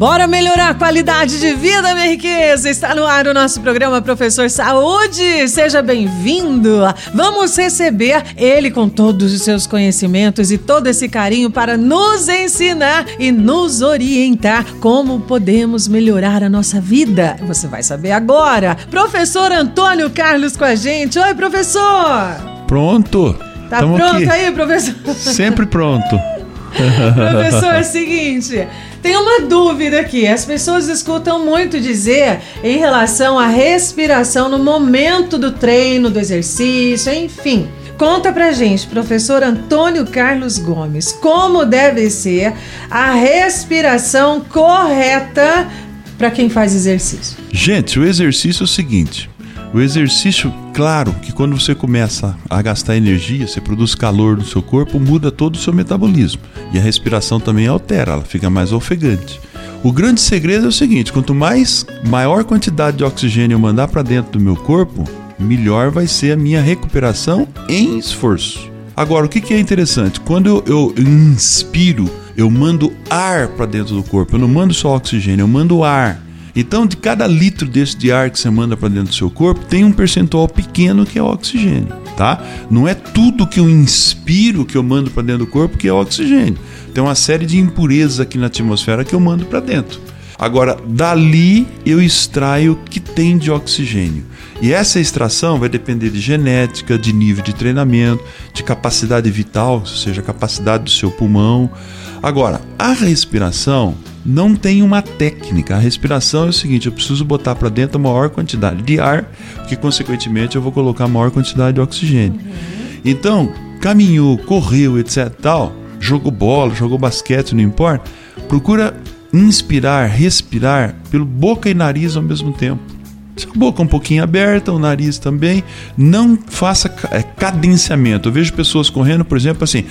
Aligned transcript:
Bora 0.00 0.26
melhorar 0.26 0.70
a 0.70 0.74
qualidade 0.74 1.38
de 1.38 1.52
vida, 1.52 1.94
minha 1.94 2.06
riqueza! 2.06 2.70
Está 2.70 2.94
no 2.94 3.04
ar 3.04 3.26
o 3.26 3.34
nosso 3.34 3.60
programa 3.60 4.00
Professor 4.00 4.48
Saúde. 4.48 5.46
Seja 5.46 5.82
bem-vindo! 5.82 6.78
Vamos 7.12 7.54
receber 7.54 8.22
ele 8.34 8.70
com 8.70 8.88
todos 8.88 9.30
os 9.30 9.42
seus 9.42 9.66
conhecimentos 9.66 10.50
e 10.50 10.56
todo 10.56 10.86
esse 10.86 11.06
carinho 11.06 11.50
para 11.50 11.76
nos 11.76 12.30
ensinar 12.30 13.04
e 13.18 13.30
nos 13.30 13.82
orientar 13.82 14.64
como 14.80 15.20
podemos 15.20 15.86
melhorar 15.86 16.42
a 16.42 16.48
nossa 16.48 16.80
vida. 16.80 17.36
Você 17.46 17.68
vai 17.68 17.82
saber 17.82 18.12
agora. 18.12 18.78
Professor 18.90 19.52
Antônio 19.52 20.08
Carlos 20.08 20.56
com 20.56 20.64
a 20.64 20.74
gente. 20.74 21.18
Oi, 21.18 21.34
professor! 21.34 22.38
Pronto! 22.66 23.36
Tá 23.68 23.80
Tamo 23.80 23.96
pronto 23.96 24.16
aqui. 24.16 24.30
aí, 24.30 24.50
professor? 24.50 24.94
Sempre 25.14 25.66
pronto. 25.66 26.39
professor, 27.14 27.74
é 27.74 27.80
o 27.80 27.84
seguinte. 27.84 28.66
Tem 29.02 29.16
uma 29.16 29.40
dúvida 29.40 30.00
aqui. 30.00 30.26
As 30.26 30.44
pessoas 30.44 30.88
escutam 30.88 31.44
muito 31.44 31.80
dizer 31.80 32.40
em 32.62 32.78
relação 32.78 33.38
à 33.38 33.46
respiração 33.46 34.48
no 34.48 34.58
momento 34.58 35.38
do 35.38 35.52
treino, 35.52 36.10
do 36.10 36.18
exercício, 36.18 37.12
enfim. 37.12 37.68
Conta 37.96 38.32
pra 38.32 38.52
gente, 38.52 38.86
professor 38.86 39.42
Antônio 39.42 40.06
Carlos 40.06 40.58
Gomes, 40.58 41.12
como 41.12 41.66
deve 41.66 42.08
ser 42.08 42.54
a 42.90 43.12
respiração 43.12 44.40
correta 44.40 45.68
para 46.16 46.30
quem 46.30 46.48
faz 46.48 46.74
exercício. 46.74 47.36
Gente, 47.52 47.98
o 47.98 48.04
exercício 48.06 48.62
é 48.62 48.64
o 48.64 48.66
seguinte: 48.66 49.28
o 49.72 49.80
exercício, 49.80 50.52
claro 50.74 51.12
que 51.22 51.32
quando 51.32 51.58
você 51.58 51.74
começa 51.74 52.36
a 52.48 52.60
gastar 52.60 52.96
energia, 52.96 53.46
você 53.46 53.60
produz 53.60 53.94
calor 53.94 54.36
no 54.36 54.44
seu 54.44 54.60
corpo, 54.62 54.98
muda 54.98 55.30
todo 55.30 55.54
o 55.54 55.58
seu 55.58 55.72
metabolismo. 55.72 56.42
E 56.72 56.78
a 56.78 56.82
respiração 56.82 57.38
também 57.38 57.66
altera, 57.66 58.12
ela 58.12 58.22
fica 58.22 58.50
mais 58.50 58.72
ofegante. 58.72 59.40
O 59.82 59.92
grande 59.92 60.20
segredo 60.20 60.66
é 60.66 60.68
o 60.68 60.72
seguinte: 60.72 61.12
quanto 61.12 61.34
mais 61.34 61.86
maior 62.06 62.44
quantidade 62.44 62.98
de 62.98 63.04
oxigênio 63.04 63.54
eu 63.54 63.60
mandar 63.60 63.88
para 63.88 64.02
dentro 64.02 64.32
do 64.32 64.40
meu 64.40 64.56
corpo, 64.56 65.04
melhor 65.38 65.90
vai 65.90 66.06
ser 66.06 66.32
a 66.32 66.36
minha 66.36 66.60
recuperação 66.60 67.48
em 67.68 67.98
esforço. 67.98 68.70
Agora, 68.96 69.24
o 69.24 69.28
que, 69.28 69.54
é 69.54 69.58
interessante? 69.58 70.20
Quando 70.20 70.62
eu, 70.66 70.92
inspiro, 70.98 72.10
eu 72.36 72.50
mando 72.50 72.92
ar 73.08 73.48
para 73.48 73.64
dentro 73.64 73.94
do 73.94 74.02
corpo. 74.02 74.34
Eu 74.34 74.40
não 74.40 74.48
mando 74.48 74.74
só 74.74 74.94
oxigênio, 74.94 75.44
eu 75.44 75.48
mando 75.48 75.82
ar. 75.82 76.20
Então, 76.54 76.86
de 76.86 76.96
cada 76.96 77.26
litro 77.26 77.66
desse 77.66 77.96
de 77.96 78.10
ar 78.10 78.30
que 78.30 78.38
você 78.38 78.50
manda 78.50 78.76
para 78.76 78.88
dentro 78.88 79.10
do 79.10 79.14
seu 79.14 79.30
corpo, 79.30 79.64
tem 79.66 79.84
um 79.84 79.92
percentual 79.92 80.48
pequeno 80.48 81.06
que 81.06 81.18
é 81.18 81.22
oxigênio, 81.22 81.88
tá? 82.16 82.42
Não 82.70 82.86
é 82.88 82.94
tudo 82.94 83.46
que 83.46 83.60
eu 83.60 83.68
inspiro 83.68 84.64
que 84.64 84.76
eu 84.76 84.82
mando 84.82 85.10
para 85.10 85.22
dentro 85.22 85.44
do 85.44 85.50
corpo 85.50 85.78
que 85.78 85.88
é 85.88 85.92
oxigênio. 85.92 86.58
Tem 86.92 87.02
uma 87.02 87.14
série 87.14 87.46
de 87.46 87.58
impurezas 87.58 88.20
aqui 88.20 88.36
na 88.36 88.46
atmosfera 88.46 89.04
que 89.04 89.14
eu 89.14 89.20
mando 89.20 89.44
para 89.44 89.60
dentro. 89.60 90.00
Agora, 90.40 90.74
dali 90.86 91.68
eu 91.84 92.00
extraio 92.00 92.72
o 92.72 92.76
que 92.76 92.98
tem 92.98 93.36
de 93.36 93.50
oxigênio. 93.50 94.24
E 94.62 94.72
essa 94.72 94.98
extração 94.98 95.58
vai 95.58 95.68
depender 95.68 96.08
de 96.08 96.18
genética, 96.18 96.98
de 96.98 97.12
nível 97.12 97.44
de 97.44 97.54
treinamento, 97.54 98.24
de 98.54 98.62
capacidade 98.62 99.30
vital, 99.30 99.80
ou 99.80 99.86
seja, 99.86 100.22
capacidade 100.22 100.84
do 100.84 100.90
seu 100.90 101.10
pulmão. 101.10 101.70
Agora, 102.22 102.62
a 102.78 102.92
respiração 102.92 103.94
não 104.24 104.54
tem 104.54 104.82
uma 104.82 105.02
técnica. 105.02 105.76
A 105.76 105.78
respiração 105.78 106.46
é 106.46 106.48
o 106.48 106.54
seguinte: 106.54 106.86
eu 106.86 106.92
preciso 106.92 107.22
botar 107.22 107.54
para 107.54 107.68
dentro 107.68 107.98
a 107.98 108.02
maior 108.02 108.30
quantidade 108.30 108.82
de 108.82 108.98
ar, 108.98 109.30
que 109.68 109.76
consequentemente 109.76 110.56
eu 110.56 110.62
vou 110.62 110.72
colocar 110.72 111.04
a 111.04 111.08
maior 111.08 111.30
quantidade 111.30 111.74
de 111.74 111.82
oxigênio. 111.82 112.40
Então, 113.04 113.52
caminhou, 113.78 114.38
correu, 114.38 114.98
etc. 114.98 115.28
tal, 115.28 115.74
jogou 115.98 116.32
bola, 116.32 116.74
jogou 116.74 116.96
basquete, 116.96 117.54
não 117.54 117.62
importa. 117.62 118.10
Procura 118.48 118.94
inspirar, 119.32 120.06
respirar 120.06 120.94
pelo 121.10 121.24
boca 121.24 121.68
e 121.68 121.74
nariz 121.74 122.16
ao 122.16 122.22
mesmo 122.22 122.52
tempo. 122.52 122.80
A 123.42 123.58
boca 123.58 123.82
um 123.82 123.86
pouquinho 123.86 124.22
aberta, 124.22 124.72
o 124.72 124.78
nariz 124.78 125.18
também. 125.18 125.64
Não 125.96 126.38
faça 126.48 126.94
é, 127.10 127.22
cadenciamento. 127.22 128.28
Eu 128.28 128.32
vejo 128.32 128.52
pessoas 128.52 128.90
correndo, 128.90 129.24
por 129.24 129.38
exemplo, 129.38 129.64
assim 129.64 129.84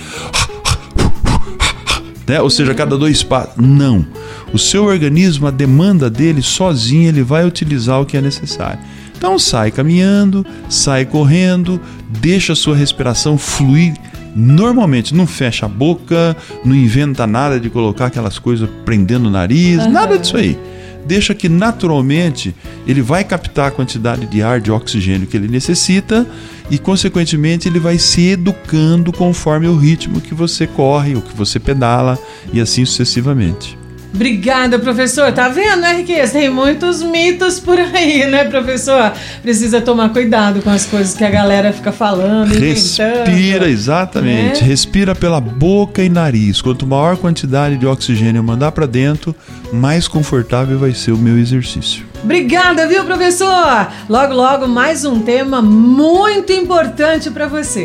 né? 2.30 2.40
Ou 2.40 2.48
seja, 2.48 2.72
cada 2.74 2.96
dois 2.96 3.24
passos. 3.24 3.56
Não. 3.56 4.06
O 4.52 4.58
seu 4.58 4.84
organismo, 4.84 5.48
a 5.48 5.50
demanda 5.50 6.08
dele 6.08 6.42
sozinho, 6.42 7.08
ele 7.08 7.24
vai 7.24 7.44
utilizar 7.44 8.00
o 8.00 8.06
que 8.06 8.16
é 8.16 8.20
necessário. 8.20 8.78
Então 9.18 9.36
sai 9.36 9.72
caminhando, 9.72 10.46
sai 10.68 11.04
correndo, 11.04 11.80
deixa 12.08 12.52
a 12.52 12.56
sua 12.56 12.76
respiração 12.76 13.36
fluir 13.36 13.94
normalmente. 14.34 15.14
Não 15.14 15.26
fecha 15.26 15.66
a 15.66 15.68
boca, 15.68 16.36
não 16.64 16.74
inventa 16.74 17.26
nada 17.26 17.58
de 17.58 17.70
colocar 17.70 18.06
aquelas 18.06 18.38
coisas 18.38 18.68
prendendo 18.84 19.26
o 19.26 19.30
nariz, 19.30 19.84
uhum. 19.84 19.90
nada 19.90 20.18
disso 20.18 20.36
aí 20.36 20.58
deixa 21.06 21.34
que 21.34 21.48
naturalmente 21.48 22.54
ele 22.86 23.02
vai 23.02 23.24
captar 23.24 23.68
a 23.68 23.70
quantidade 23.70 24.26
de 24.26 24.42
ar, 24.42 24.60
de 24.60 24.70
oxigênio 24.70 25.26
que 25.26 25.36
ele 25.36 25.48
necessita 25.48 26.26
e, 26.70 26.78
consequentemente, 26.78 27.68
ele 27.68 27.80
vai 27.80 27.98
se 27.98 28.28
educando 28.28 29.12
conforme 29.12 29.66
o 29.66 29.76
ritmo 29.76 30.20
que 30.20 30.34
você 30.34 30.66
corre, 30.66 31.16
o 31.16 31.22
que 31.22 31.36
você 31.36 31.58
pedala 31.58 32.18
e 32.52 32.60
assim 32.60 32.84
sucessivamente. 32.84 33.79
Obrigada, 34.12 34.78
professor. 34.78 35.32
Tá 35.32 35.48
vendo, 35.48 35.80
né, 35.80 35.96
Riqueza? 35.98 36.32
Tem 36.32 36.50
muitos 36.50 37.02
mitos 37.02 37.60
por 37.60 37.78
aí, 37.78 38.26
né, 38.26 38.44
professor? 38.44 39.12
Precisa 39.42 39.80
tomar 39.80 40.10
cuidado 40.10 40.60
com 40.62 40.70
as 40.70 40.84
coisas 40.84 41.14
que 41.14 41.24
a 41.24 41.30
galera 41.30 41.72
fica 41.72 41.92
falando, 41.92 42.52
Respira, 42.52 43.68
exatamente. 43.68 44.62
Né? 44.62 44.68
Respira 44.68 45.14
pela 45.14 45.40
boca 45.40 46.02
e 46.02 46.08
nariz. 46.08 46.60
Quanto 46.60 46.86
maior 46.86 47.16
quantidade 47.16 47.76
de 47.76 47.86
oxigênio 47.86 48.40
eu 48.40 48.42
mandar 48.42 48.72
para 48.72 48.86
dentro, 48.86 49.34
mais 49.72 50.08
confortável 50.08 50.78
vai 50.78 50.92
ser 50.92 51.12
o 51.12 51.18
meu 51.18 51.38
exercício. 51.38 52.04
Obrigada, 52.22 52.86
viu, 52.86 53.04
professor? 53.04 53.88
Logo, 54.08 54.34
logo, 54.34 54.68
mais 54.68 55.04
um 55.04 55.20
tema 55.20 55.62
muito 55.62 56.52
importante 56.52 57.30
para 57.30 57.46
você. 57.46 57.84